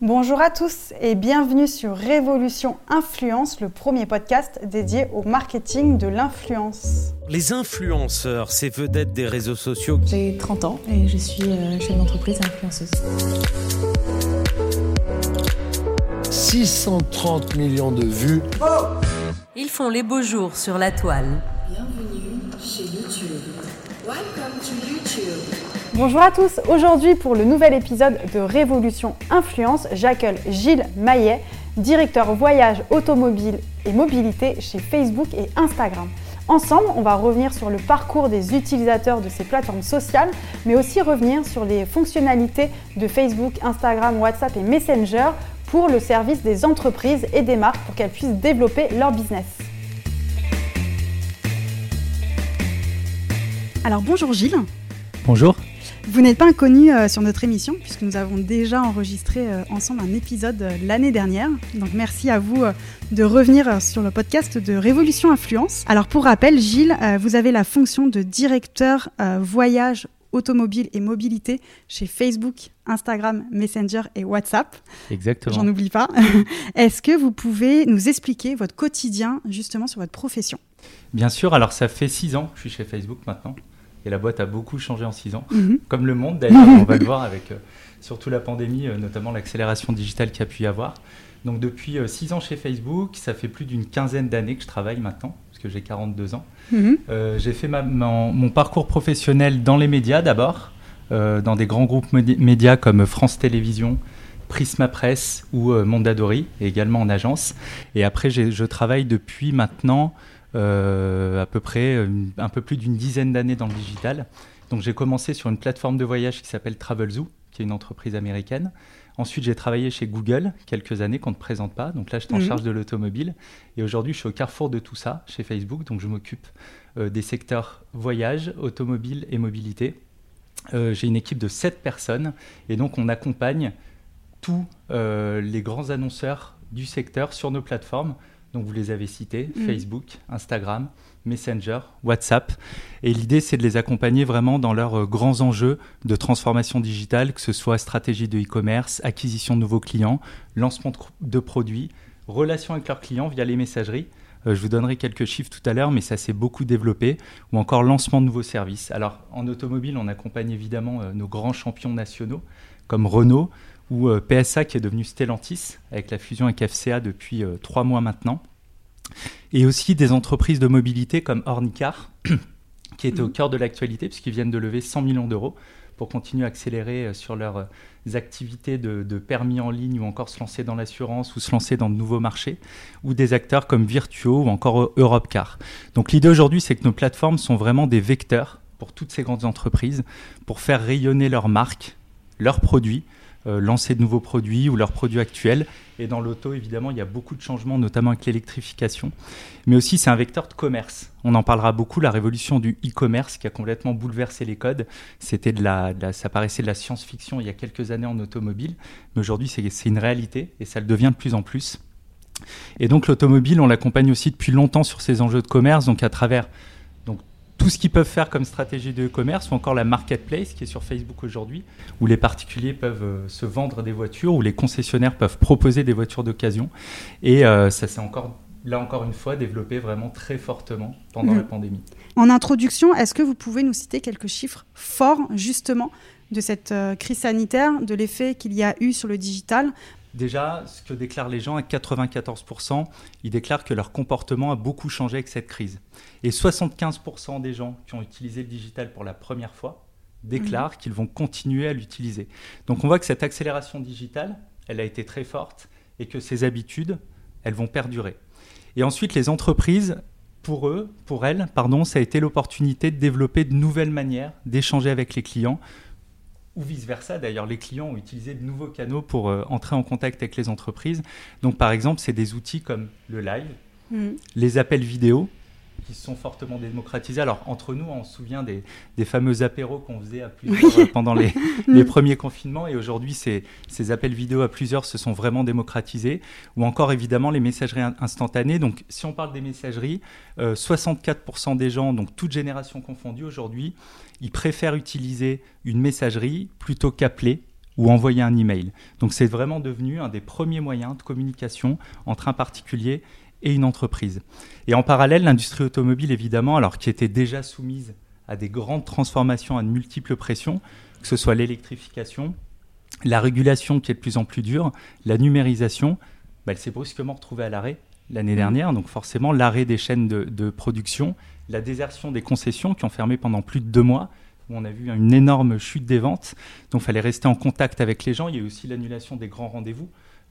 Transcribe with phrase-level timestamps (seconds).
[0.00, 6.06] Bonjour à tous et bienvenue sur Révolution Influence, le premier podcast dédié au marketing de
[6.06, 7.14] l'influence.
[7.28, 9.98] Les influenceurs, ces vedettes des réseaux sociaux.
[10.06, 12.92] J'ai 30 ans et je suis euh, chef d'entreprise influenceuse.
[16.30, 18.40] 630 millions de vues.
[19.56, 21.42] Ils font les beaux jours sur la toile.
[21.68, 21.97] Bienvenue
[25.98, 31.42] Bonjour à tous, aujourd'hui pour le nouvel épisode de Révolution Influence, j'accueille Gilles Maillet,
[31.76, 36.08] directeur voyage automobile et mobilité chez Facebook et Instagram.
[36.46, 40.30] Ensemble, on va revenir sur le parcours des utilisateurs de ces plateformes sociales,
[40.64, 45.30] mais aussi revenir sur les fonctionnalités de Facebook, Instagram, WhatsApp et Messenger
[45.66, 49.46] pour le service des entreprises et des marques pour qu'elles puissent développer leur business.
[53.82, 54.60] Alors bonjour Gilles.
[55.26, 55.56] Bonjour.
[56.10, 60.00] Vous n'êtes pas inconnu euh, sur notre émission puisque nous avons déjà enregistré euh, ensemble
[60.00, 61.50] un épisode euh, l'année dernière.
[61.74, 62.64] Donc merci à vous
[63.12, 65.84] de revenir sur le podcast de Révolution Influence.
[65.86, 72.06] Alors pour rappel, Gilles, vous avez la fonction de directeur voyage automobile et mobilité chez
[72.06, 74.76] Facebook, Instagram, Messenger et WhatsApp.
[75.10, 75.54] Exactement.
[75.54, 76.08] J'en oublie pas.
[76.74, 80.58] Est-ce que vous pouvez nous expliquer votre quotidien justement sur votre profession?
[81.12, 83.54] Bien sûr, alors ça fait six ans que je suis chez Facebook maintenant.
[84.08, 85.80] Et la boîte a beaucoup changé en six ans, Mhm.
[85.86, 87.56] comme le monde d'ailleurs, on va le voir avec euh,
[88.00, 90.94] surtout la pandémie, euh, notamment l'accélération digitale qu'il y a pu y avoir.
[91.44, 94.66] Donc depuis euh, six ans chez Facebook, ça fait plus d'une quinzaine d'années que je
[94.66, 96.44] travaille maintenant, parce que j'ai 42 ans.
[96.72, 96.96] Mhm.
[97.36, 100.72] J'ai fait ma- mon, mon parcours professionnel dans les médias d'abord,
[101.10, 103.98] dans des grands groupes médi- médias comme France Télévisions,
[104.48, 107.54] Prisma Presse ou Mondadori, également en agence.
[107.94, 110.14] Et après, je travaille depuis maintenant
[110.58, 114.26] à peu près euh, un peu plus d'une dizaine d'années dans le digital.
[114.70, 118.14] Donc j'ai commencé sur une plateforme de voyage qui s'appelle Travelzoo, qui est une entreprise
[118.14, 118.72] américaine.
[119.16, 121.90] Ensuite, j'ai travaillé chez Google quelques années qu'on ne présente pas.
[121.90, 122.46] Donc là, j'étais en Mhm.
[122.46, 123.34] charge de l'automobile.
[123.76, 125.84] Et aujourd'hui, je suis au carrefour de tout ça chez Facebook.
[125.84, 126.46] Donc je m'occupe
[126.96, 129.98] euh, des secteurs voyage, automobile et mobilité.
[130.74, 132.32] Euh, j'ai une équipe de 7 personnes.
[132.68, 133.72] Et donc, on accompagne
[134.40, 138.14] tous euh, les grands annonceurs du secteur sur nos plateformes.
[138.58, 139.66] Donc, vous les avez cités Mhm.
[139.66, 140.88] Facebook, Instagram,
[141.24, 142.52] Messenger, WhatsApp.
[143.04, 147.32] Et l'idée, c'est de les accompagner vraiment dans leurs euh, grands enjeux de transformation digitale,
[147.32, 150.20] que ce soit stratégie de e-commerce, acquisition de nouveaux clients,
[150.56, 151.90] lancement de produits,
[152.26, 154.08] relation avec leurs clients via les messageries.
[154.48, 157.16] Euh, je vous donnerai quelques chiffres tout à l'heure, mais ça s'est beaucoup développé,
[157.52, 158.90] ou encore lancement de nouveaux services.
[158.90, 162.42] Alors, en automobile, on accompagne évidemment euh, nos grands champions nationaux,
[162.88, 163.50] comme Renault,
[163.90, 167.84] ou euh, PSA qui est devenu Stellantis, avec la fusion avec FCA depuis euh, trois
[167.84, 168.42] mois maintenant.
[169.52, 172.10] Et aussi des entreprises de mobilité comme Ornicar,
[172.98, 173.32] qui étaient au Mhm.
[173.32, 175.54] cœur de l'actualité, puisqu'ils viennent de lever 100 millions d'euros
[175.96, 177.68] pour continuer à accélérer euh, sur leurs
[178.14, 181.76] activités de, de permis en ligne ou encore se lancer dans l'assurance ou se lancer
[181.76, 182.58] dans de nouveaux marchés,
[183.04, 185.58] ou des acteurs comme Virtuo ou encore Europcar.
[185.94, 189.44] Donc l'idée aujourd'hui, c'est que nos plateformes sont vraiment des vecteurs pour toutes ces grandes
[189.44, 190.04] entreprises,
[190.46, 191.96] pour faire rayonner leurs marques,
[192.38, 193.02] leurs produits,
[193.60, 195.66] lancer de nouveaux produits ou leurs produits actuels.
[195.98, 199.10] Et dans l'auto, évidemment, il y a beaucoup de changements, notamment avec l'électrification.
[199.66, 201.10] Mais aussi, c'est un vecteur de commerce.
[201.24, 204.86] On en parlera beaucoup, la révolution du e-commerce qui a complètement bouleversé les codes.
[205.18, 208.76] C'était de la, ça paraissait de la science-fiction il y a quelques années en automobile,
[209.14, 211.78] mais aujourd'hui, c'est une réalité et ça le devient de plus en plus.
[212.78, 216.08] Et donc, l'automobile, on l'accompagne aussi depuis longtemps sur ces enjeux de commerce, donc à
[216.08, 216.48] travers
[217.58, 220.66] tout ce qu'ils peuvent faire comme stratégie de e-commerce, ou encore la marketplace qui est
[220.68, 221.64] sur Facebook aujourd'hui,
[222.00, 225.92] où les particuliers peuvent euh, se vendre des voitures, où les concessionnaires peuvent proposer des
[225.92, 226.70] voitures d'occasion.
[227.22, 231.38] Et euh, ça s'est encore, là encore une fois, développé vraiment très fortement pendant Mhm.
[231.38, 231.80] la pandémie.
[232.16, 235.90] En introduction, est-ce que vous pouvez nous citer quelques chiffres forts justement
[236.30, 239.72] de cette euh, crise sanitaire, de l'effet qu'il y a eu sur le digital
[240.14, 242.86] Déjà, ce que déclarent les gens, à 94%,
[243.24, 245.80] ils déclarent que leur comportement a beaucoup changé avec cette crise.
[246.22, 249.86] Et 75% des gens qui ont utilisé le digital pour la première fois
[250.24, 252.28] déclarent qu'ils vont continuer à l'utiliser.
[252.66, 254.36] Donc on voit que cette accélération digitale,
[254.66, 255.68] elle a été très forte
[255.98, 256.98] et que ces habitudes,
[257.44, 258.16] elles vont perdurer.
[258.76, 260.00] Et ensuite, les entreprises,
[260.42, 264.90] pour eux, pour elles, pardon, ça a été l'opportunité de développer de nouvelles manières d'échanger
[264.90, 265.60] avec les clients,
[266.56, 267.18] ou vice-versa.
[267.18, 270.48] D'ailleurs, les clients ont utilisé de nouveaux canaux pour euh, entrer en contact avec les
[270.48, 271.02] entreprises.
[271.42, 273.46] Donc, par exemple, c'est des outils comme le live,
[273.90, 274.16] Mhm.
[274.36, 275.28] les appels vidéo,
[275.88, 277.22] qui se sont fortement démocratisés.
[277.22, 278.62] Alors, entre nous, on se souvient des,
[278.98, 281.32] des fameux apéros qu'on faisait à plusieurs euh, pendant les,
[281.66, 282.66] les premiers confinements.
[282.66, 286.20] Et aujourd'hui, ces, ces appels vidéo à plusieurs se sont vraiment démocratisés.
[286.58, 288.58] Ou encore, évidemment, les messageries in- instantanées.
[288.58, 290.02] Donc, si on parle des messageries,
[290.38, 293.72] euh, 64% des gens, donc toute génération confondue aujourd'hui,
[294.20, 297.44] ils préfèrent utiliser une messagerie plutôt qu'appeler
[297.78, 298.72] ou envoyer un email.
[298.98, 303.02] Donc c'est vraiment devenu un des premiers moyens de communication entre un particulier
[303.42, 304.20] et une entreprise.
[304.66, 307.94] Et en parallèle, l'industrie automobile, évidemment, alors qui était déjà soumise
[308.26, 310.60] à des grandes transformations à de multiples pressions,
[311.00, 312.34] que ce soit l'électrification,
[313.04, 314.72] la régulation qui est de plus en plus dure,
[315.04, 315.98] la numérisation,
[316.46, 317.78] bah, elle s'est brusquement retrouvée à l'arrêt
[318.10, 318.72] l'année dernière.
[318.72, 321.14] Donc forcément, l'arrêt des chaînes de, production,
[321.48, 324.10] la désertion des concessions qui ont fermé pendant plus de deux mois,
[324.50, 326.34] où on a vu une énorme chute des ventes.
[326.70, 328.28] Donc il fallait rester en contact avec les gens.
[328.28, 329.88] Il y a eu aussi l'annulation des grands rendez-vous.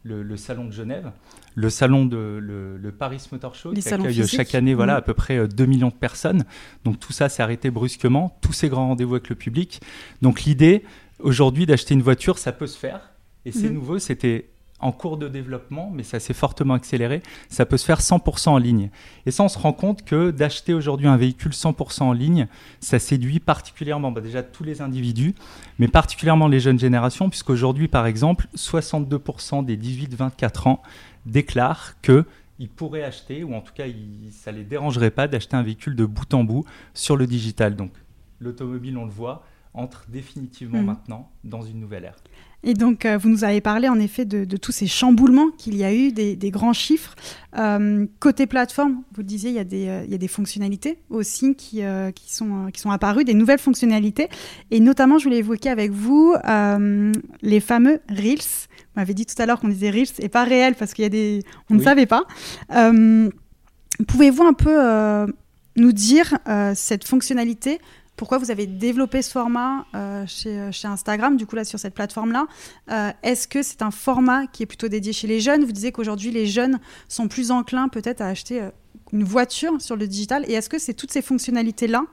[0.07, 1.11] Le, salon de Genève,
[1.55, 4.97] le salon de le, Paris Motor Show qui accueille chaque année voilà, mmh.
[4.97, 6.45] à peu près 2 euh, millions de personnes.
[6.85, 9.81] Donc tout ça s'est arrêté brusquement, tous ces grands rendez-vous avec le public.
[10.21, 10.83] Donc l'idée
[11.19, 13.11] aujourd'hui d'acheter une voiture, ça peut se faire.
[13.45, 13.73] Et c'est mmh.
[13.73, 17.23] nouveau, c'était en cours de développement, mais ça s'est fortement accéléré.
[17.49, 18.89] Ça peut se faire 100% en ligne.
[19.25, 22.47] Et ça, on se rend compte que d'acheter aujourd'hui un véhicule 100% en ligne,
[22.79, 25.33] ça séduit particulièrement bah, déjà tous les individus,
[25.79, 30.81] mais particulièrement les jeunes générations, puisqu'aujourd'hui, par exemple, 62% des 18-24 ans
[31.25, 32.25] déclarent que
[32.59, 33.85] ils pourraient acheter, ou en tout cas,
[34.31, 36.65] ça ne les dérangerait pas d'acheter un véhicule de bout en bout
[36.95, 37.75] sur le digital.
[37.75, 37.91] Donc,
[38.39, 39.43] l'automobile, on le voit,
[39.75, 40.85] entre définitivement mmh.
[40.85, 42.15] maintenant dans une nouvelle ère.
[42.67, 45.85] Et donc, euh, vous nous avez parlé en effet de, tous ces chamboulements qu'il y
[45.85, 47.15] a eu, des, grands chiffres.
[47.57, 50.27] Euh, côté plateforme, vous le disiez, il y a des, euh, il y a des
[50.27, 51.81] fonctionnalités aussi qui,
[52.13, 54.27] qui, sont, qui sont apparues, des nouvelles fonctionnalités.
[54.69, 56.35] Et notamment, je voulais évoquer avec vous
[57.41, 58.39] les fameux Reels.
[58.39, 61.05] Vous m'avez dit tout à l'heure qu'on disait Reels et pas réel parce qu'il y
[61.05, 61.43] a des...
[61.69, 62.25] On ne savait pas.
[64.07, 65.25] Pouvez-vous un peu
[65.77, 66.37] nous dire
[66.75, 67.79] cette fonctionnalité
[68.17, 71.93] pourquoi vous avez développé ce format euh, chez, chez, Instagram, du coup là sur cette
[71.93, 72.47] plateforme-là
[72.89, 75.63] euh, Est-ce que c'est un format qui est plutôt dédié chez les jeunes?
[75.63, 78.71] Vous disiez qu'aujourd'hui les jeunes sont plus enclins peut-être à acheter euh,
[79.13, 80.43] une voiture sur le digital.
[80.49, 82.03] Et est-ce que c'est toutes ces fonctionnalités-là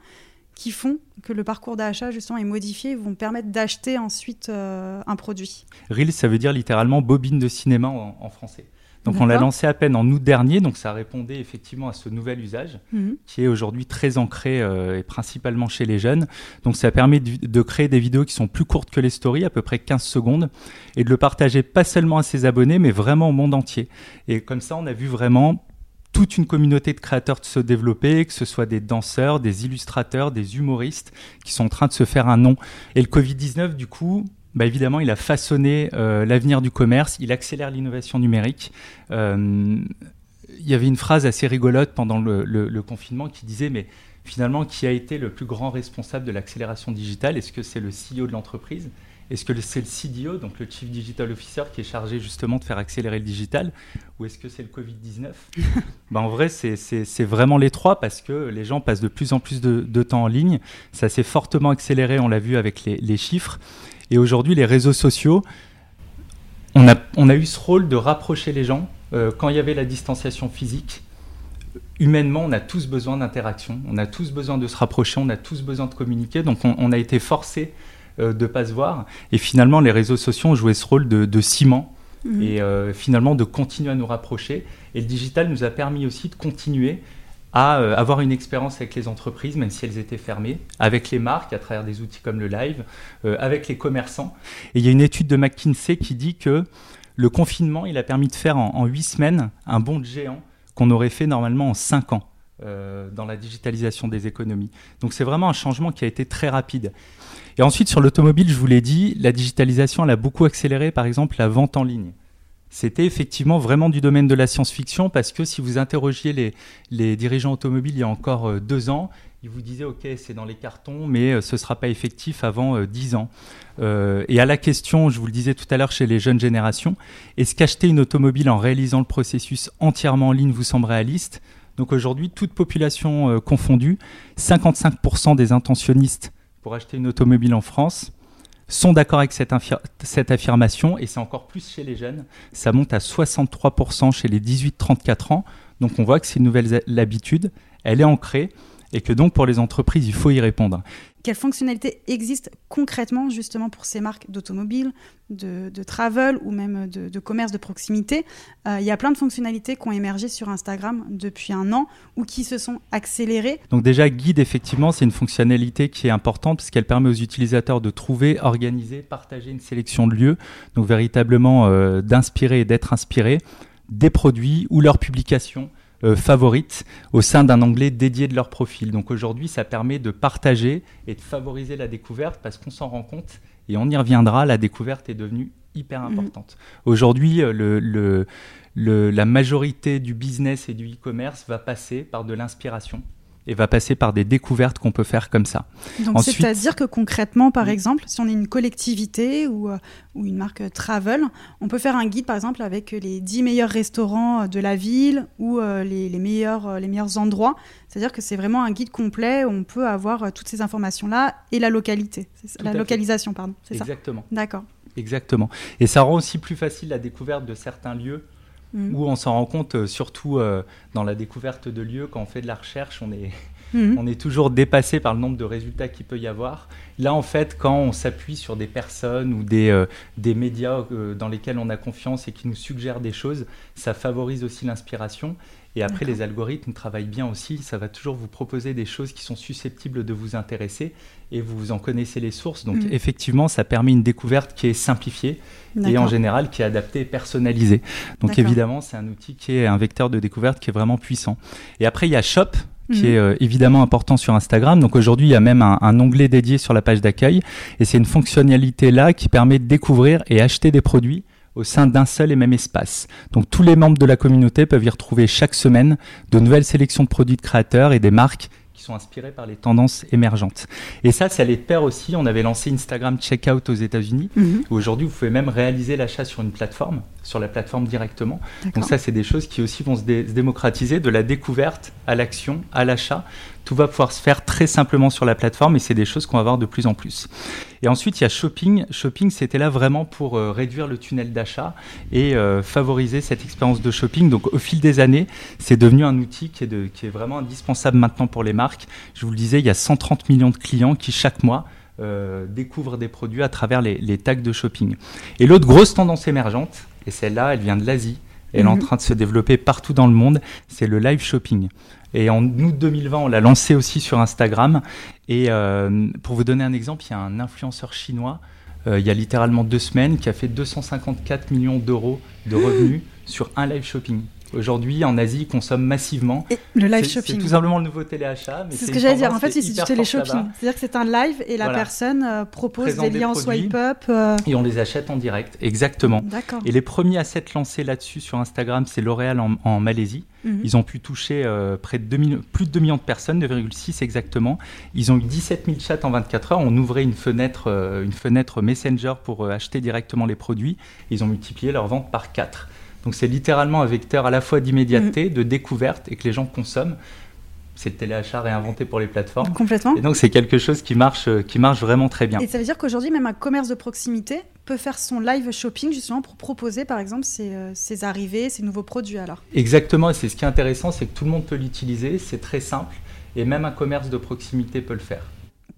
[0.55, 5.17] qui font que le parcours d'achat justement est modifié et vont permettre d'acheter ensuite un
[5.17, 5.67] produit?
[5.91, 8.67] Reel, ça veut dire littéralement bobine de cinéma en français.
[9.05, 12.09] Donc on l'a lancé à peine en août dernier, donc ça répondait effectivement à ce
[12.09, 13.17] nouvel usage mhm.
[13.27, 16.27] qui est aujourd'hui très ancré euh, et principalement chez les jeunes.
[16.63, 19.51] Donc ça permet de, créer des vidéos qui sont plus courtes que les stories, à
[19.51, 20.51] peu près 15 secondes,
[20.97, 23.89] et de le partager pas seulement à ses abonnés, mais vraiment au monde entier.
[24.27, 25.65] Et comme ça, on a vu vraiment
[26.13, 30.31] toute une communauté de créateurs de se développer, que ce soit des danseurs, des illustrateurs,
[30.31, 31.13] des humoristes
[31.45, 32.57] qui sont en train de se faire un nom.
[32.95, 34.25] Et le Covid-19, du coup,
[34.55, 38.73] bah évidemment, il a façonné euh, l'avenir du commerce, il accélère l'innovation numérique.
[39.11, 39.79] Euh,
[40.49, 43.87] il y avait une phrase assez rigolote pendant le, confinement qui disait, mais
[44.25, 47.37] finalement, qui a été le plus grand responsable de l'accélération digitale?
[47.37, 48.91] Est-ce que c'est le CEO de l'entreprise?
[49.35, 52.65] Est-ce que c'est le CDO, donc le Chief Digital Officer, qui est chargé justement de
[52.65, 53.73] faire accélérer le digital
[54.21, 55.33] Ou est-ce que c'est le Covid-19
[56.13, 59.41] ben, En vrai, c'est vraiment les trois parce que les gens passent de plus en
[59.41, 60.61] plus de, temps en ligne.
[60.93, 63.59] Ça s'est fortement accéléré, on l'a vu avec les, les chiffres.
[64.13, 65.43] Et aujourd'hui, les réseaux sociaux,
[66.77, 68.89] on a, on a eu ce rôle de rapprocher les gens.
[69.15, 71.03] Euh, quand il y avait la distanciation physique,
[71.99, 75.37] humainement, on a tous besoin d'interaction, on a tous besoin de se rapprocher, on a
[75.37, 76.43] tous besoin de communiquer.
[76.43, 77.73] Donc on, a été forcé
[78.19, 79.07] euh, de ne pas se voir.
[79.33, 81.95] Et finalement, les réseaux sociaux ont joué ce rôle de, ciment
[82.25, 82.43] mmh.
[82.43, 84.67] et euh, finalement de continuer à nous rapprocher.
[84.95, 87.01] Et le digital nous a permis aussi de continuer
[87.55, 91.21] à euh, avoir une expérience avec les entreprises, même si elles étaient fermées, avec les
[91.21, 92.85] marques à travers des outils comme le live,
[93.25, 94.35] euh, avec les commerçants.
[94.75, 96.65] Et il y a une étude de McKinsey qui dit que
[97.17, 100.43] le confinement, il a permis de faire en huit semaines un bond de géant
[100.75, 102.29] qu'on aurait fait normalement en cinq ans.
[102.63, 104.71] Euh, dans la digitalisation des économies.
[105.01, 106.93] Donc c'est vraiment un changement qui a été très rapide.
[107.59, 111.07] Et ensuite sur l'automobile, je vous l'ai dit, la digitalisation elle a beaucoup accéléré par
[111.07, 112.13] exemple la vente en ligne
[112.75, 116.53] c'était effectivement vraiment du domaine de la science-fiction parce que si vous interrogiez
[116.91, 119.11] les, dirigeants automobiles il y a encore euh, deux ans,
[119.45, 122.43] ils vous disaient ok c'est dans les cartons mais euh, ce ne sera pas effectif
[122.43, 123.29] avant euh, dix ans.
[123.79, 126.97] et à la question, je vous le disais tout à l'heure chez les jeunes générations,
[127.37, 131.43] est-ce qu'acheter une automobile en réalisant le processus entièrement en ligne vous semble réaliste?
[131.77, 133.99] Donc aujourd'hui, toute population confondue,
[134.37, 136.33] 55% des intentionnistes
[136.65, 138.11] pour acheter une automobile en France
[138.69, 139.53] sont d'accord avec cette,
[140.03, 142.25] cette, affirmation et c'est encore plus chez les jeunes.
[142.55, 145.45] Ça monte à 63% chez les 18-34 ans.
[145.83, 147.53] Donc on voit que c'est une nouvelle habitude,
[147.85, 148.49] elle est ancrée
[148.95, 150.83] et que donc pour les entreprises, il faut y répondre.
[151.25, 154.93] Quelles fonctionnalités existent concrètement justement pour ces marques d'automobile,
[155.31, 158.25] de, travel ou même de, commerce de proximité?
[158.69, 161.89] Euh, Il y a plein de fonctionnalités qui ont émergé sur Instagram depuis un an
[162.17, 163.59] ou qui se sont accélérées.
[163.71, 167.81] Donc déjà, Guide, effectivement, c'est une fonctionnalité qui est importante parce qu'elle permet aux utilisateurs
[167.81, 170.37] de trouver, organiser, partager une sélection de lieux,
[170.75, 173.39] donc véritablement euh, d'inspirer et d'être inspiré
[173.89, 175.71] des produits ou leurs publications
[176.05, 178.91] euh, favorites au sein d'un onglet dédié de leur profil.
[178.91, 183.03] Donc aujourd'hui, ça permet de partager et de favoriser la découverte parce qu'on s'en rend
[183.03, 186.07] compte Et on y reviendra, la découverte est devenue hyper Mhm.
[186.13, 186.59] importante.
[186.85, 188.27] Aujourd'hui, euh, le, le-
[188.75, 193.03] le- la majorité du business et du e-commerce va passer par de l'inspiration
[193.47, 195.67] et va passer par des découvertes qu'on peut faire comme ça.
[196.01, 197.73] Donc Ensuite- c'est-à-dire que concrètement, par Oui.
[197.73, 199.77] exemple, si on est une collectivité ou, euh,
[200.15, 201.23] ou une marque travel,
[201.61, 204.77] on peut faire un guide, par exemple, avec les 10 meilleurs restaurants euh, de la
[204.77, 207.55] ville ou euh, les, les meilleurs, les meilleurs endroits.
[207.89, 211.59] C'est-à-dire que c'est vraiment un guide complet où on peut avoir toutes ces informations-là et
[211.59, 212.29] la localité,
[212.61, 212.79] la à fait.
[212.79, 213.55] localisation, pardon.
[213.71, 214.25] Exactement.
[214.33, 214.65] D'accord.
[214.97, 215.49] Exactement.
[215.81, 218.25] Et ça rend aussi plus facile la découverte de certains lieux
[218.75, 220.63] Où on s'en rend compte, euh, surtout euh,
[220.95, 223.31] dans la découverte de lieux, quand on fait de la recherche, on est,
[223.75, 223.99] Mhm.
[223.99, 226.69] on est toujours dépassé par le nombre de résultats qu'il peut y avoir.
[226.99, 231.15] Là, en fait, quand on s'appuie sur des personnes ou des, euh, des médias euh,
[231.15, 235.35] dans lesquels on a confiance et qui nous suggèrent des choses, ça favorise aussi l'inspiration.
[235.77, 237.59] Et après, les algorithmes travaillent bien aussi.
[237.59, 240.93] Ça va toujours vous proposer des choses qui sont susceptibles de vous intéresser
[241.33, 242.65] et vous en connaissez les sources.
[242.65, 242.89] Donc, Mhm.
[242.93, 245.41] effectivement, ça permet une découverte qui est simplifiée
[245.85, 247.81] et en général qui est adaptée et personnalisée.
[248.21, 251.37] Donc, évidemment, c'est un outil qui est un vecteur de découverte qui est vraiment puissant.
[251.81, 252.51] Et après, il y a Shop
[252.93, 253.07] qui Mhm.
[253.07, 254.79] est euh, évidemment important sur Instagram.
[254.79, 257.41] Donc aujourd'hui, il y a même un, un onglet dédié sur la page d'accueil.
[257.81, 261.25] Et c'est une fonctionnalité là qui permet de découvrir et acheter des produits
[261.55, 263.07] au sein d'un seul et même espace.
[263.33, 265.97] Donc tous les membres de la communauté peuvent y retrouver chaque semaine
[266.31, 269.55] de nouvelles sélections de produits de créateurs et des marques qui sont inspirées par les
[269.55, 270.67] tendances émergentes.
[271.05, 272.17] Et ça, ça de pair aussi.
[272.17, 274.31] On avait lancé Instagram Checkout aux États-Unis.
[274.35, 274.65] Mhm.
[274.69, 278.41] Aujourd'hui, vous pouvez même réaliser l'achat sur une plateforme, sur la plateforme directement.
[278.75, 281.93] Donc ça, c'est des choses qui aussi vont se, dé- se démocratiser, de la découverte
[282.09, 283.25] à l'action, à l'achat.
[283.65, 286.37] Tout va pouvoir se faire très simplement sur la plateforme et c'est des choses qu'on
[286.37, 287.29] va voir de plus en plus.
[287.83, 288.85] Et ensuite, il y a Shopping.
[288.91, 291.75] Shopping, c'était là vraiment pour euh, réduire le tunnel d'achat
[292.13, 294.29] et euh, favoriser cette expérience de shopping.
[294.29, 295.27] Donc au fil des années,
[295.59, 298.87] c'est devenu un outil qui est, vraiment indispensable maintenant pour les marques.
[299.15, 301.67] Je vous le disais, il y a 130 millions de clients qui chaque mois
[302.01, 304.97] euh, découvrent des produits à travers les tags de shopping.
[305.39, 308.19] Et l'autre grosse tendance émergente, et celle-là, elle vient de l'Asie,
[308.55, 308.81] elle est en Mhm.
[308.83, 311.69] train de se développer partout dans le monde, c'est le live shopping.
[312.15, 314.81] Et en août 2020, on l'a lancé aussi sur Instagram.
[315.29, 318.41] Et euh, pour vous donner un exemple, il y a un influenceur chinois,
[318.87, 323.03] euh, il y a littéralement deux semaines, qui a fait 254 millions d'euros de revenus
[323.27, 324.21] sur un live shopping.
[324.53, 326.47] Aujourd'hui, en Asie, ils consomment massivement.
[326.51, 327.37] Et le live shopping.
[327.37, 328.67] C'est tout simplement le nouveau téléachat.
[328.71, 329.33] C'est ce que j'allais dire.
[329.33, 330.45] En fait, c'est du télé-shopping.
[330.59, 331.79] C'est-à-dire que c'est un live et la Voilà.
[331.79, 333.61] personne euh, propose Présente des des liens en produits.
[333.63, 334.05] swipe up.
[334.09, 336.21] euh, Et on les achète en direct, exactement.
[336.23, 336.61] D'accord.
[336.65, 340.25] Et les premiers à s'être lancés là-dessus sur Instagram, c'est L'Oréal en, en Malaisie.
[340.45, 340.61] Mhm.
[340.63, 343.41] Ils ont pu toucher euh, près de 2 millions- plus de 2 millions de personnes,
[343.41, 344.59] 2,6 exactement.
[344.95, 346.61] Ils ont eu 17 000 chats en 24 heures.
[346.61, 347.69] On ouvrait une fenêtre,
[348.05, 350.77] une fenêtre Messenger pour acheter directement les produits.
[351.11, 352.69] Ils ont multiplié leur vente par 4.
[353.05, 356.47] Donc c'est littéralement un vecteur à la fois d'immédiateté, de découverte et que les gens
[356.47, 356.97] consomment.
[357.77, 359.53] C'est le téléachat réinventé pour les plateformes.
[359.53, 359.97] Complètement.
[359.97, 362.39] Et donc c'est quelque chose qui marche, euh, qui marche vraiment très bien.
[362.39, 365.93] Et ça veut dire qu'aujourd'hui, même un commerce de proximité peut faire son live shopping
[365.93, 369.43] justement pour proposer, par exemple, ses, euh, ses arrivées, ses nouveaux produits alors?
[369.55, 372.41] Exactement, et c'est ce qui est intéressant, c'est que tout le monde peut l'utiliser, c'est
[372.41, 372.95] très simple,
[373.35, 375.25] et même un commerce de proximité peut le faire.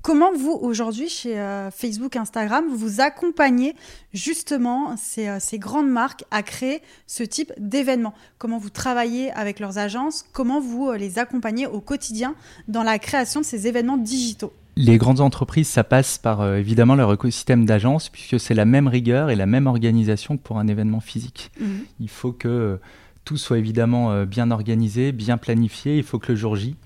[0.07, 3.75] Comment vous, aujourd'hui, chez euh, Facebook, Instagram, vous accompagnez
[4.15, 9.59] justement ces, euh, ces grandes marques à créer ce type d'événements Comment vous travaillez avec
[9.59, 10.25] leurs agences?
[10.33, 12.37] Comment vous euh, les accompagnez au quotidien
[12.69, 14.53] dans la création de ces événements digitaux?
[14.77, 19.31] Les grandes entreprises, ça passe par évidemment leur écosystème d'agence, puisque c'est la même rigueur
[19.31, 21.51] et la même organisation que pour un événement physique.
[21.99, 22.79] Il faut que
[23.25, 26.77] tout soit évidemment bien organisé, bien planifié, il faut que le jour J,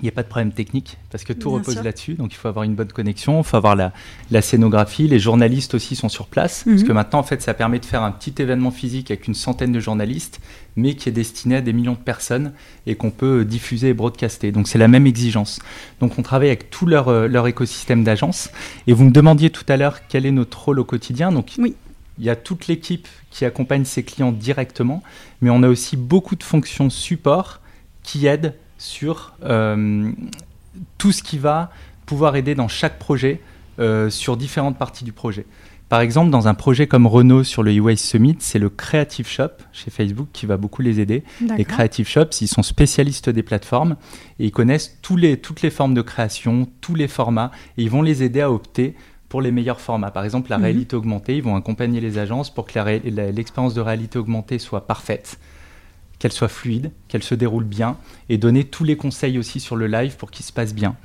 [0.00, 2.36] il n'y ait pas de problème technique, parce que tout Bien repose là-dessus, donc il
[2.36, 3.92] faut avoir une bonne connexion, il faut avoir la,
[4.30, 6.86] la scénographie, les journalistes aussi sont sur place, parce Mhm.
[6.88, 9.72] que maintenant en fait ça permet de faire un petit événement physique avec une centaine
[9.72, 10.40] de journalistes,
[10.76, 12.52] mais qui est destiné à des millions de personnes
[12.86, 14.52] et qu'on peut diffuser et broadcaster.
[14.52, 15.58] Donc c'est la même exigence.
[16.00, 18.50] Donc on travaille avec tout leur, euh, leur écosystème d'agence.
[18.86, 21.32] Et vous me demandiez tout à l'heure quel est notre rôle au quotidien.
[21.32, 21.74] Donc Oui.
[22.20, 25.02] il y a toute l'équipe qui accompagne ses clients directement,
[25.40, 27.60] mais on a aussi beaucoup de fonctions support
[28.04, 30.10] qui aident sur euh,
[30.96, 31.70] tout ce qui va
[32.06, 33.40] pouvoir aider dans chaque projet
[33.78, 35.44] euh, sur différentes parties du projet.
[35.88, 39.48] Par exemple, dans un projet comme Renault sur le e Summit, c'est le Creative Shop
[39.72, 41.22] chez Facebook qui va beaucoup les aider.
[41.56, 43.96] Les Creative Shops, ils sont spécialistes des plateformes
[44.38, 47.90] et ils connaissent tous les, toutes les formes de création, tous les formats et ils
[47.90, 48.96] vont les aider à opter
[49.30, 50.10] pour les meilleurs formats.
[50.10, 50.64] Par exemple, la Mhm.
[50.64, 52.78] réalité augmentée, ils vont accompagner les agences pour que
[53.32, 55.38] l'expérience de réalité augmentée soit parfaite,
[56.18, 57.96] qu'elle soit fluide, qu'elle se déroule bien
[58.28, 60.96] et donner tous les conseils aussi sur le live pour qu'il se passe bien.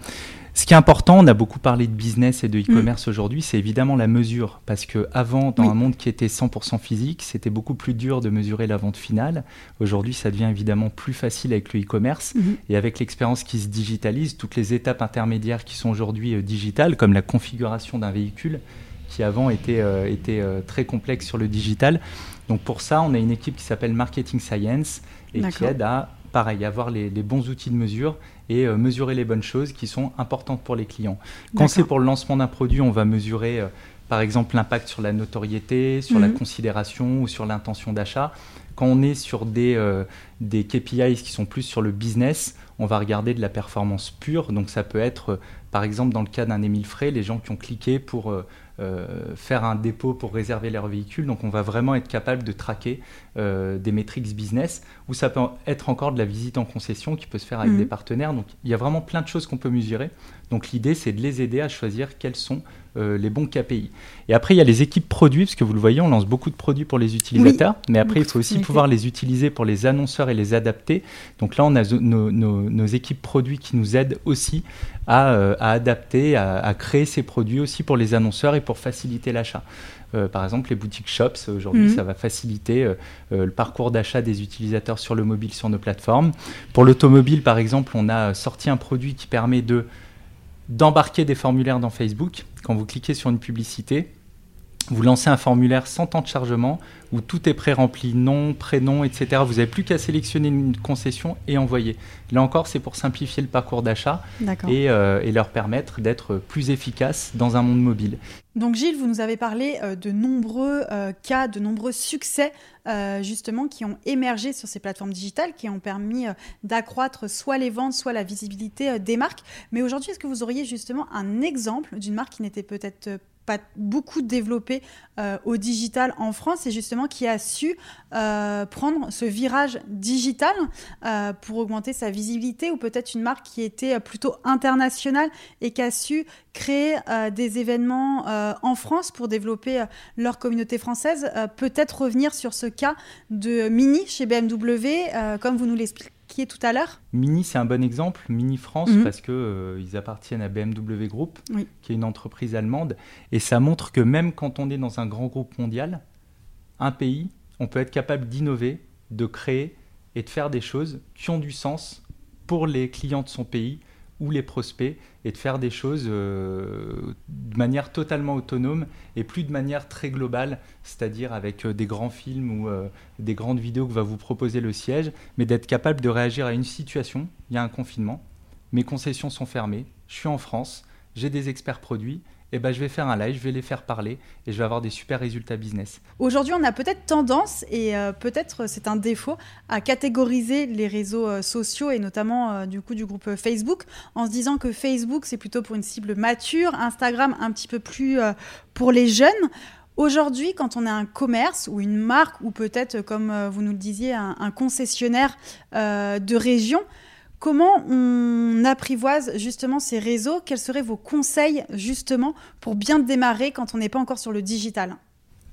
[0.56, 3.58] Ce qui est important, on a beaucoup parlé de business et de e-commerce aujourd'hui, c'est
[3.58, 4.62] évidemment la mesure.
[4.68, 5.70] Parce que avant, dans Oui.
[5.70, 9.46] un monde qui était 100% physique, c'était beaucoup plus dur de mesurer la vente finale.
[9.80, 12.36] Aujourd'hui, ça devient évidemment plus facile avec le e-commerce.
[12.36, 12.58] Mhm.
[12.70, 16.98] Et avec l'expérience qui se digitalise, toutes les étapes intermédiaires qui sont aujourd'hui euh, digitales,
[16.98, 18.60] comme la configuration d'un véhicule,
[19.10, 22.00] qui avant était, euh, était euh, très complexe sur le digital.
[22.54, 25.02] Donc pour ça, on a une équipe qui s'appelle Marketing Science
[25.34, 28.16] et qui aide à, pareil, avoir les, les bons outils de mesure
[28.48, 31.18] et euh, mesurer les bonnes choses qui sont importantes pour les clients.
[31.58, 33.70] Quand c'est pour le lancement d'un produit, on va mesurer euh,
[34.08, 36.36] par exemple l'impact sur la notoriété, sur la Mhm.
[36.36, 38.32] considération ou sur l'intention d'achat.
[38.76, 40.04] Quand on est sur des, euh,
[40.40, 44.52] des KPIs qui sont plus sur le business, on va regarder de la performance pure.
[44.52, 45.40] Donc ça peut être,
[45.72, 48.32] par exemple, dans le cas d'un Émile Frey, les gens qui ont cliqué pour
[48.80, 51.26] euh, faire un dépôt pour réserver leur véhicule.
[51.26, 53.02] Donc on va vraiment être capable de traquer
[53.38, 57.28] euh, des métriques business, ou ça peut être encore de la visite en concession qui
[57.28, 57.78] peut se faire avec Mhm.
[57.80, 58.34] des partenaires.
[58.34, 60.10] Donc il y a vraiment plein de choses qu'on peut mesurer.
[60.54, 62.62] Donc l'idée, c'est de les aider à choisir quels sont
[62.96, 63.90] euh, les bons KPI.
[64.30, 66.28] Et après, il y a les équipes produits, parce que vous le voyez, on lance
[66.28, 69.66] beaucoup de produits pour les utilisateurs, mais après, il faut aussi pouvoir les utiliser pour
[69.66, 71.02] les annonceurs et les adapter.
[71.40, 74.62] Donc là, on a nos, nos- nos équipes produits qui nous aident aussi
[75.08, 78.78] à, euh, à adapter, à, à créer ces produits aussi pour les annonceurs et pour
[78.78, 79.64] faciliter l'achat.
[80.14, 81.96] Euh, par exemple, les boutiques shops, aujourd'hui, Mhm.
[81.96, 82.88] ça va faciliter
[83.32, 86.32] le parcours d'achat des utilisateurs sur le mobile, sur nos plateformes.
[86.74, 89.88] Pour l'automobile, par exemple, on a sorti un produit qui permet de
[90.70, 92.46] d'embarquer des formulaires dans Facebook.
[92.64, 94.12] Quand vous cliquez sur une publicité,
[94.90, 96.80] vous lancez un formulaire sans temps de chargement
[97.12, 99.44] où tout est pré-rempli, nom, prénom, etc.
[99.46, 101.96] Vous n'avez plus qu'à sélectionner une concession et envoyer.
[102.32, 104.24] Là encore, c'est pour simplifier le parcours d'achat
[104.68, 108.18] et, euh, et leur permettre d'être plus efficaces dans un monde mobile.
[108.56, 112.52] Donc Gilles, vous nous avez parlé euh, de nombreux euh, cas, de nombreux succès
[113.22, 116.26] justement qui ont émergé sur ces plateformes digitales, qui ont permis
[116.64, 119.40] d'accroître soit les ventes, soit la visibilité des marques.
[119.72, 123.18] Mais aujourd'hui, est-ce que vous auriez justement un exemple d'une marque qui n'était peut-être euh,
[123.46, 124.82] pas beaucoup développée
[125.20, 127.78] euh, au digital en France et justement qui a su
[128.14, 130.56] euh, prendre ce virage digital
[131.06, 135.30] euh, pour augmenter sa visibilité ou peut-être une marque qui était plutôt internationale
[135.62, 136.98] et qui a su créer
[137.32, 138.26] des événements
[138.62, 139.84] en France pour développer
[140.18, 141.32] leur communauté française.
[141.56, 142.96] Peut-être revenir sur ce cas
[143.32, 145.10] de Mini chez BMW,
[145.42, 145.76] comme vous nous
[146.48, 147.02] tout à l'heure.
[147.14, 149.04] Mini, c'est un bon exemple, Mini France, Mhm.
[149.04, 151.68] parce que euh, ils appartiennent à BMW Group, Oui.
[151.82, 152.98] qui est une entreprise allemande,
[153.32, 156.02] et ça montre que même quand on est dans un grand groupe mondial,
[156.80, 159.76] un pays, on peut être capable d'innover, de créer
[160.16, 162.04] et de faire des choses qui ont du sens
[162.48, 163.80] pour les clients de son pays
[164.20, 169.44] ou les prospects, et de faire des choses euh, de manière totalement autonome et plus
[169.44, 172.88] de manière très globale, c'est-à-dire avec euh, des grands films ou euh,
[173.20, 176.54] des grandes vidéos que va vous proposer le siège, mais d'être capable de réagir à
[176.54, 177.28] une situation.
[177.50, 178.24] Il y a un confinement,
[178.72, 182.22] mes concessions sont fermées, je suis en France, j'ai des experts produits,
[182.54, 184.64] et ben je vais faire un live, je vais les faire parler et je vais
[184.64, 186.00] avoir des super résultats business.
[186.20, 189.38] Aujourd'hui, on a peut-être tendance, et euh, peut-être c'est un défaut,
[189.70, 193.84] à catégoriser les réseaux euh, sociaux, et notamment euh, du coup du groupe euh, Facebook,
[194.14, 197.80] en se disant que Facebook, c'est plutôt pour une cible mature, Instagram un petit peu
[197.80, 198.34] plus euh,
[198.76, 199.50] pour les jeunes.
[199.96, 203.72] Aujourd'hui, quand on a un commerce ou une marque, ou peut-être, comme euh, vous nous
[203.72, 205.38] le disiez, un, concessionnaire
[205.76, 206.82] euh, de région,
[207.44, 210.40] comment on apprivoise justement ces réseaux?
[210.46, 214.42] Quels seraient vos conseils justement pour bien démarrer quand on n'est pas encore sur le
[214.42, 214.96] digital?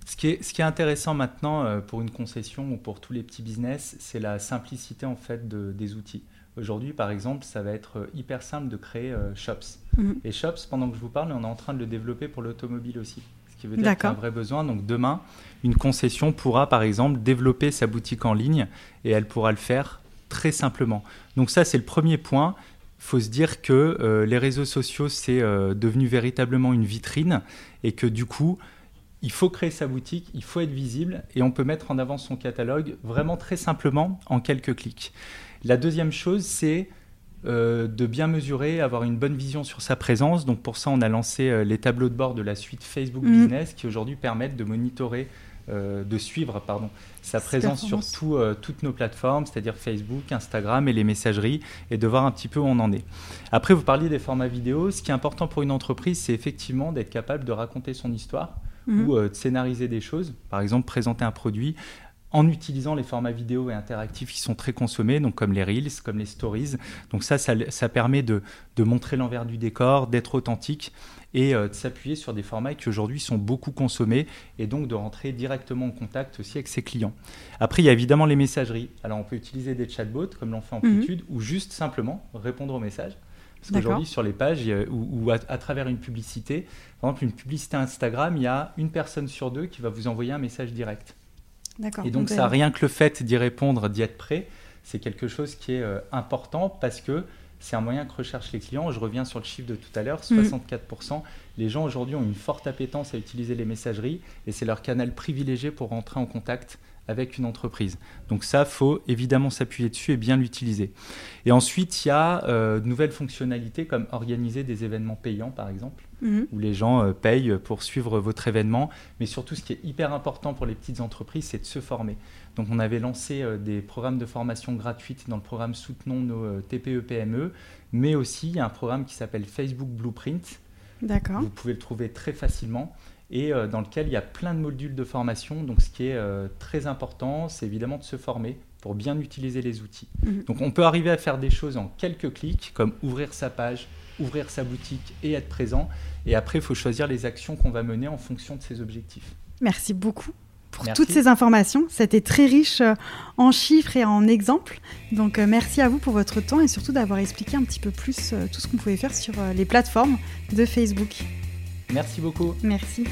[0.06, 3.12] Ce qui est, ce qui est intéressant maintenant euh, pour une concession ou pour tous
[3.12, 6.22] les petits business, c'est la simplicité en fait de- des outils.
[6.56, 9.80] Aujourd'hui, par exemple, ça va être euh, hyper simple de créer euh, Shops.
[9.96, 10.20] Mhm.
[10.22, 12.42] Et Shops, pendant que je vous parle, on est en train de le développer pour
[12.42, 13.20] l'automobile aussi.
[13.50, 14.62] Ce qui veut dire qu'il y a un vrai besoin.
[14.62, 15.22] Donc demain,
[15.64, 18.68] une concession pourra, par exemple, développer sa boutique en ligne
[19.04, 19.99] et elle pourra le faire
[20.30, 21.04] très simplement.
[21.36, 22.54] Donc ça, c'est le premier point.
[22.98, 27.42] Il faut se dire que euh, les réseaux sociaux, c'est euh, devenu véritablement une vitrine
[27.84, 28.58] et que du coup,
[29.20, 32.16] il faut créer sa boutique, il faut être visible et on peut mettre en avant
[32.16, 35.12] son catalogue vraiment très simplement en quelques clics.
[35.62, 36.88] La deuxième chose, c'est
[37.44, 40.46] euh, de bien mesurer, avoir une bonne vision sur sa présence.
[40.46, 43.42] Donc pour ça, on a lancé les tableaux de bord de la suite Facebook Mhm.
[43.42, 45.28] Business qui aujourd'hui permettent de monitorer,
[45.68, 46.90] de suivre pardon,
[47.22, 51.98] sa présence sur tout, euh, toutes nos plateformes, c'est-à-dire Facebook, Instagram et les messageries, et
[51.98, 53.04] de voir un petit peu où on en est.
[53.52, 54.90] Après, vous parliez des formats vidéo.
[54.90, 58.54] Ce qui est important pour une entreprise, c'est effectivement d'être capable de raconter son histoire
[58.86, 59.08] Mhm.
[59.08, 60.34] ou euh, de scénariser des choses.
[60.48, 61.76] Par exemple, présenter un produit
[62.32, 65.90] en utilisant les formats vidéo et interactifs qui sont très consommés, donc comme les Reels,
[66.04, 66.76] comme les Stories.
[67.10, 68.42] Donc ça, ça, ça permet de,
[68.76, 70.92] de montrer l'envers du décor, d'être authentique
[71.34, 74.26] et euh, de s'appuyer sur des formats qui aujourd'hui sont beaucoup consommés
[74.58, 77.12] et donc de rentrer directement en contact aussi avec ses clients.
[77.60, 78.90] Après, il y a évidemment les messageries.
[79.04, 80.92] Alors on peut utiliser des chatbots comme l'on fait en Mhm.
[80.94, 83.16] Amplitude ou juste simplement répondre aux messages.
[83.60, 86.66] Parce qu'aujourd'hui, sur les pages, a- ou, ou à, à travers une publicité,
[87.00, 90.08] par exemple une publicité Instagram, il y a une personne sur deux qui va vous
[90.08, 91.14] envoyer un message direct.
[91.78, 92.06] D'accord.
[92.06, 94.48] Et donc, ça, rien que le fait d'y répondre, d'y être prêt,
[94.82, 97.24] c'est quelque chose qui est euh, important parce que
[97.60, 98.90] c'est un moyen que recherchent les clients.
[98.90, 100.42] Je reviens sur le chiffre de tout à l'heure, Mhm.
[100.44, 101.22] 64%
[101.58, 105.14] Les gens aujourd'hui ont une forte appétence à utiliser les messageries et c'est leur canal
[105.14, 107.98] privilégié pour rentrer en contact avec une entreprise.
[108.28, 110.92] Donc ça, faut évidemment s'appuyer dessus et bien l'utiliser.
[111.44, 115.68] Et ensuite, il y a euh, de nouvelles fonctionnalités comme organiser des événements payants, par
[115.68, 116.46] exemple, Mhm.
[116.52, 118.90] où les gens euh, payent pour suivre votre événement.
[119.18, 122.16] Mais surtout, ce qui est hyper important pour les petites entreprises, c'est de se former.
[122.56, 126.60] Donc on avait lancé euh, des programmes de formation gratuites dans le programme Soutenons nos
[126.60, 127.52] TPE-PME,
[127.92, 130.60] mais aussi il y a un programme qui s'appelle Facebook Blueprint.
[131.02, 131.40] D'accord.
[131.40, 132.94] Vous pouvez le trouver très facilement
[133.30, 135.62] et euh, dans lequel il y a plein de modules de formation.
[135.62, 139.62] Donc ce qui est euh, très important, c'est évidemment de se former pour bien utiliser
[139.62, 140.08] les outils.
[140.24, 140.44] Mhm.
[140.44, 143.88] Donc on peut arriver à faire des choses en quelques clics, comme ouvrir sa page,
[144.18, 145.88] ouvrir sa boutique et être présent.
[146.26, 149.34] Et après, il faut choisir les actions qu'on va mener en fonction de ses objectifs.
[149.60, 150.32] Merci beaucoup
[150.70, 151.02] pour Merci.
[151.02, 151.84] toutes ces informations.
[151.88, 152.94] C'était très riche euh,
[153.36, 154.80] en chiffres et en exemples.
[155.12, 158.34] Donc merci à vous pour votre temps et surtout d'avoir expliqué un petit peu plus
[158.52, 160.16] tout ce qu'on pouvait faire sur les plateformes
[160.52, 161.24] de Facebook.
[161.92, 162.54] Merci beaucoup.
[162.62, 163.04] Merci.